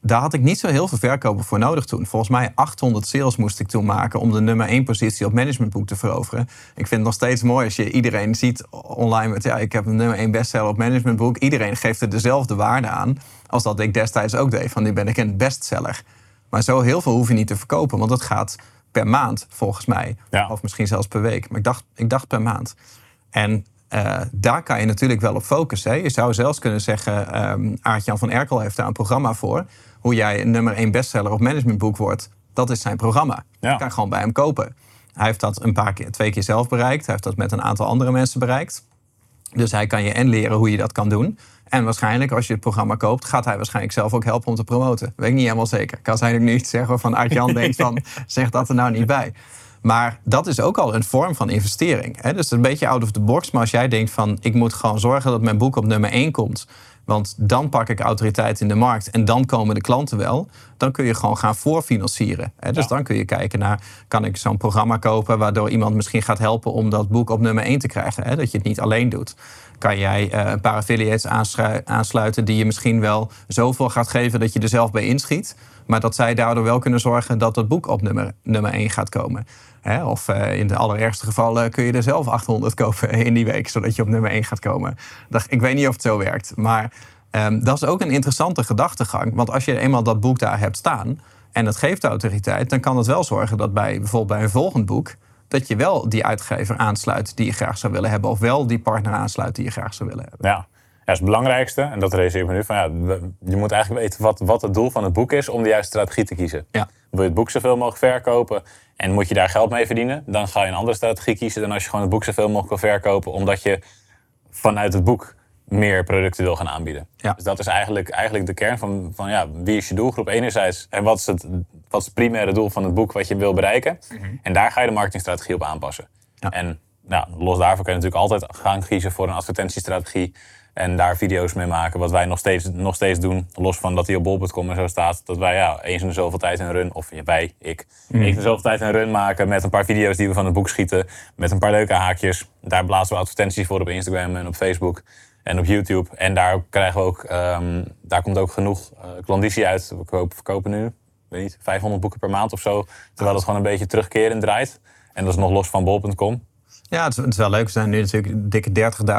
daar 0.00 0.20
had 0.20 0.34
ik 0.34 0.40
niet 0.40 0.58
zo 0.58 0.68
heel 0.68 0.88
veel 0.88 0.98
verkopen 0.98 1.44
voor 1.44 1.58
nodig 1.58 1.84
toen. 1.84 2.06
Volgens 2.06 2.30
mij 2.30 2.52
800 2.54 3.06
sales 3.06 3.36
moest 3.36 3.60
ik 3.60 3.68
toen 3.68 3.84
maken 3.84 4.20
om 4.20 4.32
de 4.32 4.40
nummer 4.40 4.66
1 4.66 4.84
positie 4.84 5.26
op 5.26 5.32
managementboek 5.32 5.86
te 5.86 5.96
veroveren. 5.96 6.48
Ik 6.74 6.86
vind 6.86 6.90
het 6.90 7.00
nog 7.00 7.12
steeds 7.12 7.42
mooi 7.42 7.64
als 7.64 7.76
je 7.76 7.90
iedereen 7.90 8.34
ziet 8.34 8.66
online 8.70 9.32
met 9.32 9.42
ja, 9.42 9.58
ik 9.58 9.72
heb 9.72 9.86
een 9.86 9.96
nummer 9.96 10.16
1 10.16 10.30
bestseller 10.30 10.68
op 10.68 10.76
managementboek. 10.76 11.36
Iedereen 11.36 11.76
geeft 11.76 12.00
er 12.00 12.08
dezelfde 12.08 12.54
waarde 12.54 12.88
aan 12.88 13.18
als 13.46 13.62
dat 13.62 13.80
ik 13.80 13.94
destijds 13.94 14.34
ook 14.34 14.50
deed. 14.50 14.70
Van 14.70 14.82
nu 14.82 14.92
ben 14.92 15.08
ik 15.08 15.16
een 15.16 15.36
bestseller. 15.36 16.02
Maar 16.50 16.62
zo 16.62 16.80
heel 16.80 17.00
veel 17.00 17.12
hoef 17.12 17.28
je 17.28 17.34
niet 17.34 17.46
te 17.46 17.56
verkopen, 17.56 17.98
want 17.98 18.10
dat 18.10 18.22
gaat 18.22 18.56
per 18.92 19.06
maand 19.06 19.46
volgens 19.48 19.86
mij. 19.86 20.16
Ja. 20.30 20.48
Of 20.48 20.62
misschien 20.62 20.86
zelfs 20.86 21.06
per 21.06 21.20
week. 21.20 21.48
Maar 21.48 21.58
ik 21.58 21.64
dacht, 21.64 21.84
ik 21.94 22.10
dacht 22.10 22.26
per 22.26 22.42
maand. 22.42 22.74
En 23.30 23.66
eh, 23.88 24.20
daar 24.32 24.62
kan 24.62 24.80
je 24.80 24.86
natuurlijk 24.86 25.20
wel 25.20 25.34
op 25.34 25.42
focussen. 25.42 25.90
Hè. 25.90 25.96
Je 25.96 26.10
zou 26.10 26.34
zelfs 26.34 26.58
kunnen 26.58 26.80
zeggen, 26.80 27.32
ehm 27.32 27.76
Aart-Jan 27.80 28.18
van 28.18 28.30
Erkel 28.30 28.60
heeft 28.60 28.76
daar 28.76 28.86
een 28.86 28.92
programma 28.92 29.34
voor. 29.34 29.64
Hoe 30.00 30.14
jij 30.14 30.40
een 30.40 30.50
nummer 30.50 30.74
1 30.74 30.90
bestseller 30.90 31.32
op 31.32 31.40
managementboek 31.40 31.96
wordt. 31.96 32.30
Dat 32.52 32.70
is 32.70 32.80
zijn 32.80 32.96
programma. 32.96 33.44
Ja. 33.60 33.70
Je 33.70 33.78
kan 33.78 33.92
gewoon 33.92 34.08
bij 34.08 34.20
hem 34.20 34.32
kopen. 34.32 34.76
Hij 35.12 35.26
heeft 35.26 35.40
dat 35.40 35.62
een 35.62 35.72
paar 35.72 35.92
keer, 35.92 36.10
twee 36.10 36.30
keer 36.30 36.42
zelf 36.42 36.68
bereikt. 36.68 37.06
Hij 37.06 37.14
heeft 37.14 37.26
dat 37.26 37.36
met 37.36 37.52
een 37.52 37.62
aantal 37.62 37.86
andere 37.86 38.10
mensen 38.10 38.40
bereikt. 38.40 38.86
Dus 39.52 39.72
hij 39.72 39.86
kan 39.86 40.02
je 40.02 40.12
en 40.12 40.28
leren 40.28 40.56
hoe 40.56 40.70
je 40.70 40.76
dat 40.76 40.92
kan 40.92 41.08
doen. 41.08 41.38
En 41.64 41.84
waarschijnlijk, 41.84 42.32
als 42.32 42.46
je 42.46 42.52
het 42.52 42.62
programma 42.62 42.94
koopt, 42.94 43.24
gaat 43.24 43.44
hij 43.44 43.56
waarschijnlijk 43.56 43.94
zelf 43.94 44.14
ook 44.14 44.24
helpen 44.24 44.48
om 44.48 44.54
te 44.54 44.64
promoten. 44.64 45.12
Weet 45.16 45.28
ik 45.28 45.34
niet 45.34 45.42
helemaal 45.42 45.66
zeker. 45.66 45.98
Ik 45.98 46.02
kan 46.02 46.18
zijn 46.18 46.44
nu 46.44 46.52
iets 46.52 46.70
zeggen 46.70 46.90
waarvan 46.90 47.14
Art-Jan 47.14 47.54
denkt 47.60 47.76
van, 47.76 48.02
zeg 48.26 48.50
dat 48.50 48.68
er 48.68 48.74
nou 48.74 48.90
niet 48.90 49.06
bij. 49.06 49.32
Maar 49.82 50.20
dat 50.24 50.46
is 50.46 50.60
ook 50.60 50.78
al 50.78 50.94
een 50.94 51.04
vorm 51.04 51.34
van 51.34 51.50
investering. 51.50 52.16
Hè? 52.22 52.28
Dus 52.30 52.36
het 52.36 52.44
is 52.44 52.50
een 52.50 52.60
beetje 52.62 52.88
out 52.88 53.02
of 53.02 53.10
the 53.10 53.20
box. 53.20 53.50
Maar 53.50 53.60
als 53.60 53.70
jij 53.70 53.88
denkt 53.88 54.10
van, 54.10 54.38
ik 54.40 54.54
moet 54.54 54.74
gewoon 54.74 55.00
zorgen 55.00 55.30
dat 55.30 55.42
mijn 55.42 55.58
boek 55.58 55.76
op 55.76 55.86
nummer 55.86 56.10
1 56.10 56.32
komt. 56.32 56.66
Want 57.04 57.34
dan 57.36 57.68
pak 57.68 57.88
ik 57.88 58.00
autoriteit 58.00 58.60
in 58.60 58.68
de 58.68 58.74
markt 58.74 59.10
en 59.10 59.24
dan 59.24 59.44
komen 59.46 59.74
de 59.74 59.80
klanten 59.80 60.18
wel. 60.18 60.48
Dan 60.76 60.92
kun 60.92 61.04
je 61.04 61.14
gewoon 61.14 61.36
gaan 61.38 61.56
voorfinancieren. 61.56 62.52
Hè? 62.56 62.72
Dus 62.72 62.82
Ja. 62.82 62.88
dan 62.88 63.02
kun 63.04 63.16
je 63.16 63.24
kijken 63.24 63.58
naar, 63.58 63.80
kan 64.08 64.24
ik 64.24 64.36
zo'n 64.36 64.56
programma 64.56 64.96
kopen... 64.96 65.38
waardoor 65.38 65.70
iemand 65.70 65.94
misschien 65.94 66.22
gaat 66.22 66.38
helpen 66.38 66.72
om 66.72 66.90
dat 66.90 67.08
boek 67.08 67.30
op 67.30 67.40
nummer 67.40 67.64
1 67.64 67.78
te 67.78 67.86
krijgen. 67.86 68.24
Hè? 68.24 68.36
Dat 68.36 68.50
je 68.50 68.58
het 68.58 68.66
niet 68.66 68.80
alleen 68.80 69.08
doet. 69.08 69.34
Kan 69.78 69.98
jij 69.98 70.30
eh, 70.30 70.50
een 70.50 70.60
paar 70.60 70.74
affiliates 70.74 71.26
aanslu- 71.26 71.80
aansluiten 71.84 72.44
die 72.44 72.56
je 72.56 72.64
misschien 72.64 73.00
wel 73.00 73.30
zoveel 73.46 73.88
gaat 73.90 74.08
geven... 74.08 74.40
dat 74.40 74.52
je 74.52 74.60
er 74.60 74.68
zelf 74.68 74.90
bij 74.90 75.06
inschiet. 75.06 75.56
Maar 75.88 76.00
dat 76.00 76.14
zij 76.14 76.34
daardoor 76.34 76.64
wel 76.64 76.78
kunnen 76.78 77.00
zorgen 77.00 77.38
dat 77.38 77.54
dat 77.54 77.68
boek 77.68 77.86
op 77.86 78.02
nummer, 78.02 78.32
nummer 78.42 78.72
1 78.72 78.90
gaat 78.90 79.08
komen. 79.08 79.46
Of 80.04 80.28
eh, 80.28 80.58
in 80.58 80.66
de 80.66 80.76
allerergste 80.76 81.24
gevallen 81.24 81.70
kun 81.70 81.84
je 81.84 81.92
er 81.92 82.02
zelf 82.02 82.28
800 82.28 82.74
kopen 82.74 83.10
in 83.10 83.34
die 83.34 83.44
week... 83.44 83.68
zodat 83.68 83.96
je 83.96 84.02
op 84.02 84.08
nummer 84.08 84.30
1 84.30 84.44
gaat 84.44 84.60
komen. 84.60 84.96
Ik 85.48 85.60
weet 85.60 85.74
niet 85.74 85.86
of 85.86 85.92
het 85.92 86.02
zo 86.02 86.18
werkt, 86.18 86.52
maar... 86.56 86.92
Ehm, 87.30 87.60
dat 87.60 87.76
is 87.76 87.84
ook 87.84 88.00
een 88.00 88.10
interessante 88.10 88.64
gedachtegang. 88.64 89.34
Want 89.34 89.50
als 89.50 89.64
je 89.64 89.78
eenmaal 89.78 90.02
dat 90.02 90.20
boek 90.20 90.38
daar 90.38 90.58
hebt 90.58 90.76
staan 90.76 91.20
en 91.52 91.66
het 91.66 91.76
geeft 91.76 92.04
autoriteit, 92.04 92.70
dan 92.70 92.80
kan 92.80 92.96
het 92.96 93.06
wel 93.06 93.24
zorgen 93.24 93.56
dat 93.56 93.74
bij 93.74 93.98
bijvoorbeeld 93.98 94.38
bij 94.38 94.42
een 94.42 94.50
volgend 94.50 94.86
boek. 94.86 95.14
dat 95.48 95.68
je 95.68 95.76
wel 95.76 96.08
die 96.08 96.24
uitgever 96.24 96.76
aansluit 96.76 97.36
die 97.36 97.46
je 97.46 97.52
graag 97.52 97.78
zou 97.78 97.92
willen 97.92 98.10
hebben. 98.10 98.30
Of 98.30 98.38
wel 98.38 98.66
die 98.66 98.78
partner 98.78 99.12
aansluit 99.12 99.54
die 99.54 99.64
je 99.64 99.70
graag 99.70 99.94
zou 99.94 100.08
willen 100.08 100.26
hebben. 100.28 100.50
Ja. 100.50 100.66
Dat 101.08 101.16
is 101.16 101.22
het 101.22 101.32
belangrijkste. 101.32 101.82
En 101.82 101.98
dat 101.98 102.12
realiseer 102.14 102.40
ik 102.40 102.46
me 102.46 102.52
nu. 102.52 102.64
Van, 102.64 102.76
ja, 102.76 102.82
je 103.44 103.56
moet 103.56 103.72
eigenlijk 103.72 104.02
weten 104.02 104.22
wat, 104.22 104.40
wat 104.40 104.62
het 104.62 104.74
doel 104.74 104.90
van 104.90 105.04
het 105.04 105.12
boek 105.12 105.32
is 105.32 105.48
om 105.48 105.62
de 105.62 105.68
juiste 105.68 105.88
strategie 105.88 106.24
te 106.24 106.34
kiezen. 106.34 106.66
Ja. 106.70 106.88
Wil 107.10 107.20
je 107.20 107.26
het 107.26 107.34
boek 107.34 107.50
zoveel 107.50 107.76
mogelijk 107.76 107.98
verkopen 107.98 108.62
en 108.96 109.12
moet 109.12 109.28
je 109.28 109.34
daar 109.34 109.48
geld 109.48 109.70
mee 109.70 109.86
verdienen, 109.86 110.22
dan 110.26 110.48
ga 110.48 110.62
je 110.62 110.68
een 110.68 110.74
andere 110.74 110.96
strategie 110.96 111.36
kiezen 111.36 111.60
dan 111.62 111.72
als 111.72 111.82
je 111.82 111.88
gewoon 111.88 112.04
het 112.04 112.14
boek 112.14 112.24
zoveel 112.24 112.48
mogelijk 112.48 112.80
wil 112.80 112.90
verkopen, 112.90 113.32
omdat 113.32 113.62
je 113.62 113.80
vanuit 114.50 114.92
het 114.92 115.04
boek 115.04 115.34
meer 115.64 116.04
producten 116.04 116.44
wil 116.44 116.56
gaan 116.56 116.68
aanbieden. 116.68 117.08
Ja. 117.16 117.32
Dus 117.32 117.44
dat 117.44 117.58
is 117.58 117.66
eigenlijk, 117.66 118.08
eigenlijk 118.08 118.46
de 118.46 118.54
kern 118.54 118.78
van, 118.78 119.12
van 119.14 119.30
ja, 119.30 119.50
wie 119.50 119.76
is 119.76 119.88
je 119.88 119.94
doelgroep 119.94 120.28
enerzijds 120.28 120.86
en 120.90 121.04
wat 121.04 121.18
is, 121.18 121.26
het, 121.26 121.46
wat 121.88 122.00
is 122.00 122.06
het 122.06 122.14
primaire 122.14 122.52
doel 122.52 122.70
van 122.70 122.84
het 122.84 122.94
boek 122.94 123.12
wat 123.12 123.28
je 123.28 123.36
wil 123.36 123.54
bereiken. 123.54 123.98
En 124.42 124.52
daar 124.52 124.72
ga 124.72 124.80
je 124.80 124.86
de 124.86 124.92
marketingstrategie 124.92 125.54
op 125.54 125.62
aanpassen. 125.62 126.08
Ja. 126.34 126.50
En 126.50 126.80
nou, 127.00 127.26
los 127.38 127.58
daarvan 127.58 127.84
kun 127.84 127.94
je 127.94 128.00
natuurlijk 128.00 128.30
altijd 128.30 128.56
gaan 128.56 128.84
kiezen 128.84 129.12
voor 129.12 129.28
een 129.28 129.34
advertentiestrategie. 129.34 130.34
En 130.78 130.96
daar 130.96 131.16
video's 131.16 131.52
mee 131.52 131.66
maken. 131.66 132.00
Wat 132.00 132.10
wij 132.10 132.24
nog 132.26 132.38
steeds, 132.38 132.70
nog 132.72 132.94
steeds 132.94 133.20
doen. 133.20 133.48
Los 133.54 133.78
van 133.78 133.94
dat 133.94 134.06
hij 134.06 134.16
op 134.16 134.22
bol.com 134.22 134.70
en 134.70 134.76
zo 134.76 134.86
staat. 134.86 135.26
Dat 135.26 135.38
wij 135.38 135.54
ja, 135.54 135.82
eens 135.82 136.02
in 136.02 136.08
de 136.08 136.14
zoveel 136.14 136.38
tijd 136.38 136.58
een 136.58 136.72
run. 136.72 136.94
Of 136.94 137.10
wij, 137.24 137.52
ik. 137.58 137.86
Eens 138.10 138.26
in 138.26 138.34
de 138.34 138.40
zoveel 138.40 138.62
tijd 138.62 138.80
een 138.80 138.92
run 138.92 139.10
maken. 139.10 139.48
Met 139.48 139.62
een 139.64 139.70
paar 139.70 139.84
video's 139.84 140.16
die 140.16 140.28
we 140.28 140.34
van 140.34 140.44
het 140.44 140.54
boek 140.54 140.68
schieten. 140.68 141.06
Met 141.36 141.50
een 141.50 141.58
paar 141.58 141.70
leuke 141.70 141.92
haakjes. 141.92 142.48
Daar 142.60 142.84
blazen 142.84 143.14
we 143.14 143.20
advertenties 143.20 143.66
voor 143.66 143.80
op 143.80 143.88
Instagram 143.88 144.36
en 144.36 144.46
op 144.46 144.54
Facebook. 144.54 145.02
En 145.42 145.58
op 145.58 145.64
YouTube. 145.64 146.08
En 146.14 146.34
daar 146.34 146.62
krijgen 146.70 147.00
we 147.00 147.06
ook. 147.06 147.22
ehm, 147.22 147.84
daar 148.02 148.22
komt 148.22 148.38
ook 148.38 148.52
genoeg 148.52 148.92
eh 149.02 149.08
klandizie 149.24 149.66
uit. 149.66 149.88
We 149.88 150.04
kopen, 150.04 150.34
verkopen 150.34 150.70
nu. 150.70 150.92
Weet 151.28 151.42
niet, 151.42 151.58
500 151.60 152.00
boeken 152.00 152.20
per 152.20 152.30
maand 152.30 152.52
of 152.52 152.60
zo. 152.60 152.86
Terwijl 153.14 153.36
het 153.36 153.44
gewoon 153.44 153.60
een 153.60 153.70
beetje 153.70 153.86
terugkerend 153.86 154.40
draait. 154.40 154.80
En 155.12 155.24
dat 155.24 155.32
is 155.32 155.38
nog 155.40 155.50
los 155.50 155.68
van 155.68 155.84
bol.com. 155.84 156.47
Ja, 156.88 157.02
het 157.04 157.10
is, 157.12 157.16
het 157.16 157.28
is 157.32 157.36
wel 157.36 157.50
leuk. 157.50 157.64
Er 157.64 157.70
zijn 157.70 157.90
nu 157.90 158.00
natuurlijk 158.00 158.34
dikke 158.50 158.70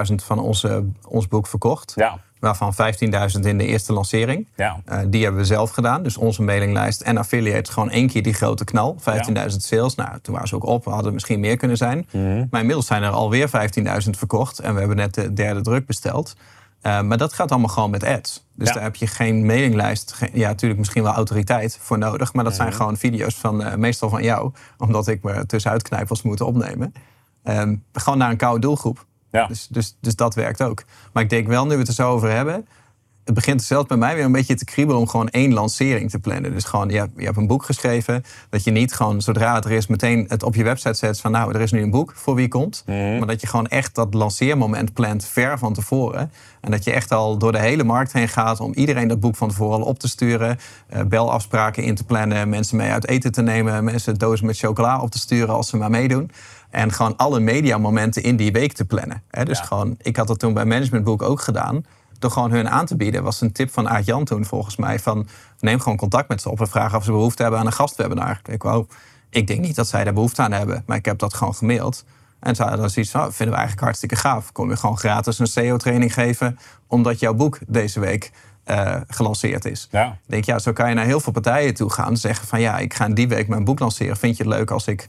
30.000 0.09 0.15
van 0.15 0.39
onze, 0.39 0.85
ons 1.07 1.27
boek 1.27 1.47
verkocht. 1.47 1.93
Ja, 1.95 2.19
Waarvan 2.39 2.73
15.000 2.73 3.39
in 3.41 3.57
de 3.57 3.65
eerste 3.65 3.93
lancering. 3.93 4.47
ja. 4.55 4.79
Eh, 4.85 4.99
die 5.07 5.23
hebben 5.23 5.41
we 5.41 5.47
zelf 5.47 5.69
gedaan. 5.69 6.03
Dus 6.03 6.17
onze 6.17 6.41
mailinglijst 6.41 7.01
en 7.01 7.17
affiliate 7.17 7.71
gewoon 7.71 7.89
één 7.89 8.07
keer 8.07 8.23
die 8.23 8.33
grote 8.33 8.63
knal. 8.63 8.95
15.000 8.99 9.45
sales. 9.57 9.95
Nou, 9.95 10.19
toen 10.21 10.33
waren 10.33 10.47
ze 10.49 10.55
ook 10.55 10.65
op. 10.65 10.85
We 10.85 10.91
hadden 10.91 11.13
misschien 11.13 11.39
meer 11.39 11.57
kunnen 11.57 11.77
zijn. 11.77 12.07
Maar 12.49 12.59
inmiddels 12.59 12.85
zijn 12.85 13.03
er 13.03 13.09
alweer 13.09 13.47
15.000 14.03 14.09
verkocht. 14.09 14.59
En 14.59 14.73
we 14.73 14.79
hebben 14.79 14.97
net 14.97 15.13
de 15.13 15.33
derde 15.33 15.61
druk 15.61 15.85
besteld. 15.85 16.35
Eh, 16.81 17.01
maar 17.01 17.17
dat 17.17 17.33
gaat 17.33 17.51
allemaal 17.51 17.69
gewoon 17.69 17.89
met 17.89 18.03
ads. 18.03 18.45
Dus 18.55 18.67
Ja. 18.67 18.73
daar 18.73 18.83
heb 18.83 18.95
je 18.95 19.07
geen 19.07 19.45
mailinglijst. 19.45 20.13
Geen, 20.13 20.29
ja, 20.33 20.47
natuurlijk 20.47 20.79
misschien 20.79 21.03
wel 21.03 21.13
autoriteit 21.13 21.77
voor 21.81 21.97
nodig. 21.97 22.33
Maar 22.33 22.43
dat 22.43 22.55
zijn 22.55 22.73
gewoon 22.73 22.97
video's 22.97 23.35
van 23.35 23.63
eh, 23.63 23.75
meestal 23.75 24.09
van 24.09 24.23
jou. 24.23 24.51
Omdat 24.77 25.07
ik 25.07 25.23
me 25.23 25.45
tussenuit 25.45 25.81
knijp 25.83 26.07
was 26.07 26.21
moeten 26.21 26.45
opnemen. 26.45 26.93
Ehm, 27.43 27.75
gewoon 27.93 28.17
naar 28.19 28.29
een 28.29 28.37
koude 28.37 28.59
doelgroep. 28.59 29.05
Ja. 29.31 29.47
Dus, 29.47 29.67
dus, 29.67 29.97
dus 29.99 30.15
dat 30.15 30.35
werkt 30.35 30.61
ook. 30.61 30.83
Maar 31.13 31.23
ik 31.23 31.29
denk 31.29 31.47
wel, 31.47 31.65
nu 31.65 31.71
we 31.71 31.79
het 31.79 31.87
er 31.87 31.93
zo 31.93 32.11
over 32.11 32.31
hebben... 32.31 32.67
het 33.29 33.37
begint 33.37 33.63
zelfs 33.63 33.87
bij 33.87 33.97
mij 33.97 34.15
weer 34.15 34.23
een 34.23 34.31
beetje 34.31 34.55
te 34.55 34.65
kriebelen... 34.65 34.99
om 35.01 35.07
gewoon 35.07 35.29
één 35.29 35.53
lancering 35.53 36.09
te 36.09 36.19
plannen. 36.19 36.53
Dus 36.53 36.63
gewoon, 36.63 36.89
je 36.89 36.97
hebt, 36.97 37.11
je 37.15 37.25
hebt 37.25 37.37
een 37.37 37.47
boek 37.47 37.63
geschreven... 37.63 38.23
dat 38.49 38.63
je 38.63 38.71
niet 38.71 38.93
gewoon, 38.93 39.21
zodra 39.21 39.55
het 39.55 39.65
er 39.65 39.71
is, 39.71 39.87
meteen 39.87 40.25
het 40.27 40.43
op 40.43 40.55
je 40.55 40.63
website 40.63 40.93
zet... 40.93 41.19
van 41.19 41.31
nou, 41.31 41.53
er 41.53 41.61
is 41.61 41.71
nu 41.71 41.81
een 41.81 41.89
boek 41.89 42.13
voor 42.15 42.35
wie 42.35 42.47
komt. 42.47 42.83
Maar 42.85 43.25
dat 43.27 43.41
je 43.41 43.47
gewoon 43.47 43.67
echt 43.67 43.95
dat 43.95 44.13
lanceermoment 44.13 44.93
plant 44.93 45.25
ver 45.25 45.57
van 45.59 45.73
tevoren. 45.73 46.31
En 46.61 46.71
dat 46.71 46.83
je 46.83 46.91
echt 46.91 47.11
al 47.11 47.37
door 47.37 47.51
de 47.51 47.59
hele 47.59 47.83
markt 47.83 48.13
heen 48.13 48.27
gaat... 48.29 48.59
om 48.59 48.73
iedereen 48.73 49.07
dat 49.07 49.19
boek 49.19 49.35
van 49.35 49.49
tevoren 49.49 49.79
al 49.79 49.85
op 49.85 49.99
te 49.99 50.07
sturen... 50.07 50.59
eh, 50.89 51.01
belafspraken 51.03 51.83
in 51.83 51.95
te 51.95 52.03
plannen, 52.03 52.49
mensen 52.49 52.77
mee 52.77 52.91
uit 52.91 53.07
eten 53.07 53.31
te 53.31 53.41
nemen... 53.41 53.83
mensen 53.83 54.15
dozen 54.15 54.45
met 54.45 54.57
chocola 54.57 55.01
op 55.01 55.11
te 55.11 55.19
sturen 55.19 55.53
als 55.55 55.69
ze 55.69 55.77
maar 55.77 55.89
meedoen... 55.89 56.31
En 56.69 56.91
gewoon 56.91 57.15
alle 57.17 57.39
mediamomenten 57.39 58.23
in 58.23 58.35
die 58.35 58.51
week 58.51 58.73
te 58.73 58.85
plannen. 58.85 59.23
Hè? 59.29 59.45
Dus 59.45 59.57
Ja. 59.57 59.63
gewoon, 59.63 59.95
ik 60.01 60.15
had 60.15 60.27
dat 60.27 60.39
toen 60.39 60.53
bij 60.53 60.65
Managementboek 60.65 61.21
ook 61.21 61.41
gedaan. 61.41 61.83
Door 62.19 62.31
gewoon 62.31 62.51
hun 62.51 62.69
aan 62.69 62.85
te 62.85 62.95
bieden. 62.95 63.23
was 63.23 63.41
een 63.41 63.51
tip 63.51 63.71
van 63.71 63.89
Aart 63.89 64.05
Jan 64.05 64.23
toen 64.23 64.45
volgens 64.45 64.75
mij. 64.75 64.99
Van 64.99 65.27
neem 65.59 65.79
gewoon 65.79 65.97
contact 65.97 66.29
met 66.29 66.41
ze 66.41 66.49
op 66.49 66.59
en 66.59 66.67
vraag 66.67 66.95
of 66.95 67.03
ze 67.03 67.11
behoefte 67.11 67.41
hebben 67.41 67.59
aan 67.59 67.65
een 67.65 67.73
gastwebinar. 67.73 68.41
Ik, 68.45 68.63
ik 69.29 69.47
denk 69.47 69.59
niet 69.59 69.75
dat 69.75 69.87
zij 69.87 70.03
daar 70.03 70.13
behoefte 70.13 70.41
aan 70.41 70.51
hebben. 70.51 70.83
Maar 70.85 70.97
ik 70.97 71.05
heb 71.05 71.19
dat 71.19 71.33
gewoon 71.33 71.55
gemaild. 71.55 72.05
En 72.39 72.55
ze 72.55 72.61
hadden 72.61 72.79
dan 72.79 72.89
zoiets 72.89 73.11
van, 73.11 73.21
oh, 73.21 73.27
vinden 73.27 73.49
we 73.49 73.55
eigenlijk 73.55 73.81
hartstikke 73.81 74.15
gaaf. 74.15 74.51
Kom 74.51 74.69
je 74.69 74.77
gewoon 74.77 74.97
gratis 74.97 75.39
een 75.39 75.47
SEO-training 75.47 76.13
geven... 76.13 76.59
omdat 76.87 77.19
jouw 77.19 77.33
boek 77.33 77.59
deze 77.67 77.99
week 77.99 78.31
eh, 78.63 78.95
gelanceerd 79.07 79.65
is. 79.65 79.87
Ja. 79.91 80.05
Ik 80.05 80.19
denk, 80.25 80.43
ja, 80.43 80.59
zo 80.59 80.73
kan 80.73 80.89
je 80.89 80.95
naar 80.95 81.05
heel 81.05 81.19
veel 81.19 81.33
partijen 81.33 81.73
toe 81.73 81.89
gaan. 81.89 82.17
Zeggen 82.17 82.47
van, 82.47 82.61
ja, 82.61 82.77
ik 82.77 82.93
ga 82.93 83.07
die 83.07 83.27
week 83.27 83.47
mijn 83.47 83.63
boek 83.63 83.79
lanceren. 83.79 84.17
Vind 84.17 84.37
je 84.37 84.43
het 84.43 84.51
leuk 84.51 84.71
als 84.71 84.87
ik 84.87 85.07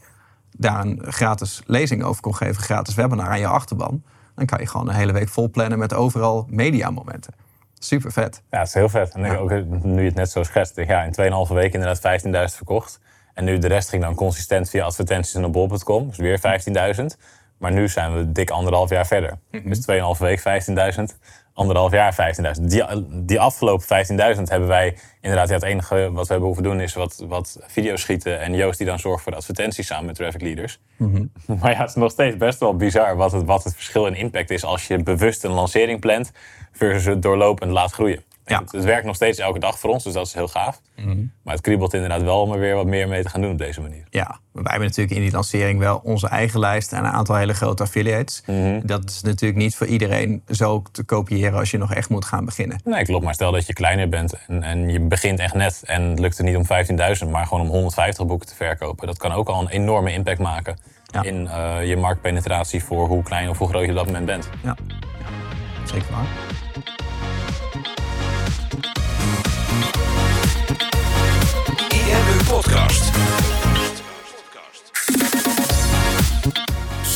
daar 0.56 0.80
een 0.80 1.02
gratis 1.06 1.62
lezing 1.66 2.02
over 2.02 2.22
kon 2.22 2.34
geven, 2.34 2.62
gratis 2.62 2.94
webinar 2.94 3.28
aan 3.28 3.38
je 3.38 3.46
achterban, 3.46 4.02
dan 4.40 4.48
kan 4.48 4.58
je 4.60 4.70
gewoon 4.70 4.88
een 4.88 4.94
hele 4.94 5.12
week 5.12 5.28
vol 5.28 5.50
plannen 5.50 5.78
met 5.78 5.94
overal 5.94 6.46
mediamomenten. 6.48 7.34
Super 7.78 8.12
vet. 8.12 8.42
Ja, 8.50 8.58
het 8.58 8.68
is 8.68 8.74
heel 8.74 8.88
vet. 8.88 9.14
En 9.14 9.22
Ja. 9.22 9.36
ook, 9.36 9.50
nu 9.82 10.00
je 10.00 10.06
het 10.06 10.14
net 10.14 10.30
zo 10.30 10.42
schetst, 10.42 10.76
ja, 10.76 11.02
in 11.02 11.12
2,5 11.12 11.52
weken 11.54 11.80
inderdaad 11.80 12.00
15.000 12.50 12.56
verkocht. 12.56 13.00
En 13.34 13.44
nu 13.44 13.58
de 13.58 13.66
rest 13.68 13.88
ging 13.88 14.02
dan 14.02 14.14
consistent 14.14 14.70
via 14.70 14.84
advertenties 14.84 15.34
en 15.34 15.44
op 15.44 15.52
bol.com. 15.52 16.08
Dus 16.08 16.16
weer 16.16 16.38
15.000. 16.96 17.04
Maar 17.58 17.72
nu 17.72 17.88
zijn 17.88 18.14
we 18.16 18.32
dik 18.32 18.50
anderhalf 18.50 18.90
jaar 18.90 19.06
verder. 19.06 19.38
Dus 19.64 19.80
2,5 19.80 20.18
week 20.18 20.40
15.000. 20.40 21.18
Anderhalf 21.54 21.92
jaar 21.92 22.34
15.000. 22.58 22.62
Die, 22.62 22.84
die 23.24 23.40
afgelopen 23.40 23.86
15.000 24.36 24.42
hebben 24.42 24.68
wij 24.68 24.96
inderdaad... 25.20 25.48
Ja, 25.48 25.54
het 25.54 25.62
enige 25.62 26.10
wat 26.12 26.26
we 26.26 26.32
hebben 26.32 26.46
hoeven 26.46 26.62
doen 26.62 26.80
is 26.80 26.94
wat, 26.94 27.24
wat 27.28 27.58
video's 27.66 28.00
schieten. 28.00 28.40
En 28.40 28.54
Joost 28.54 28.78
die 28.78 28.86
dan 28.86 28.98
zorgt 28.98 29.22
voor 29.22 29.32
de 29.32 29.38
advertenties 29.38 29.86
samen 29.86 30.06
met 30.06 30.14
Traffic 30.14 30.40
Leaders. 30.40 30.80
Maar 31.60 31.70
ja, 31.70 31.78
het 31.78 31.88
is 31.88 31.94
nog 31.94 32.10
steeds 32.10 32.36
best 32.36 32.60
wel 32.60 32.76
bizar 32.76 33.16
wat 33.16 33.32
het, 33.32 33.44
wat 33.44 33.64
het 33.64 33.74
verschil 33.74 34.06
in 34.06 34.14
impact 34.14 34.50
is... 34.50 34.64
als 34.64 34.86
je 34.86 35.02
bewust 35.02 35.44
een 35.44 35.50
lancering 35.50 36.00
plant 36.00 36.32
versus 36.72 37.04
het 37.04 37.22
doorlopend 37.22 37.70
laat 37.70 37.92
groeien. 37.92 38.22
Ja. 38.50 38.60
Het, 38.60 38.72
het 38.72 38.84
werkt 38.84 39.04
nog 39.06 39.14
steeds 39.14 39.38
elke 39.38 39.58
dag 39.58 39.78
voor 39.78 39.90
ons, 39.90 40.04
dus 40.04 40.12
dat 40.12 40.26
is 40.26 40.34
heel 40.34 40.48
gaaf. 40.48 40.80
Maar 41.42 41.54
het 41.54 41.62
kriebelt 41.62 41.94
inderdaad 41.94 42.22
wel 42.22 42.40
om 42.40 42.52
er 42.52 42.58
weer 42.58 42.74
wat 42.74 42.86
meer 42.86 43.08
mee 43.08 43.22
te 43.22 43.28
gaan 43.28 43.40
doen 43.40 43.50
op 43.50 43.58
deze 43.58 43.80
manier. 43.80 44.04
Ja, 44.10 44.38
wij 44.52 44.62
hebben 44.64 44.88
natuurlijk 44.88 45.16
in 45.16 45.22
die 45.22 45.32
lancering 45.32 45.78
wel 45.78 46.00
onze 46.04 46.28
eigen 46.28 46.60
lijst 46.60 46.92
en 46.92 46.98
een 46.98 47.10
aantal 47.10 47.36
hele 47.36 47.54
grote 47.54 47.82
affiliates. 47.82 48.42
Dat 48.82 49.04
is 49.10 49.22
natuurlijk 49.22 49.60
niet 49.60 49.76
voor 49.76 49.86
iedereen 49.86 50.42
zo 50.48 50.82
te 50.92 51.04
kopiëren 51.04 51.58
als 51.58 51.70
je 51.70 51.78
nog 51.78 51.94
echt 51.94 52.08
moet 52.08 52.24
gaan 52.24 52.44
beginnen. 52.44 52.80
Nee, 52.84 53.04
klopt. 53.04 53.24
Maar 53.24 53.34
stel 53.34 53.52
dat 53.52 53.66
je 53.66 53.72
kleiner 53.72 54.08
bent 54.08 54.34
en, 54.46 54.62
en 54.62 54.88
je 54.88 55.00
begint 55.00 55.38
echt 55.38 55.54
net... 55.54 55.82
en 55.84 56.02
het 56.02 56.18
lukt 56.18 56.38
er 56.38 56.44
niet 56.44 56.56
om 56.56 56.64
15.000, 57.24 57.28
maar 57.30 57.46
gewoon 57.46 57.62
om 57.62 57.68
150 57.68 58.26
boeken 58.26 58.48
te 58.48 58.54
verkopen. 58.54 59.06
Dat 59.06 59.18
kan 59.18 59.32
ook 59.32 59.48
al 59.48 59.60
een 59.60 59.68
enorme 59.68 60.12
impact 60.12 60.38
maken 60.38 60.78
Ja. 61.12 61.22
in 61.22 61.48
eh, 61.48 61.86
je 61.88 61.96
marktpenetratie... 61.96 62.84
voor 62.84 63.06
hoe 63.06 63.22
klein 63.22 63.48
of 63.48 63.58
hoe 63.58 63.68
groot 63.68 63.84
je 63.84 63.90
op 63.90 63.96
dat 63.96 64.06
moment 64.06 64.26
bent. 64.26 64.48
Ja, 64.62 64.76
ja 65.18 65.86
zeker 65.86 66.10
waar. 66.12 66.26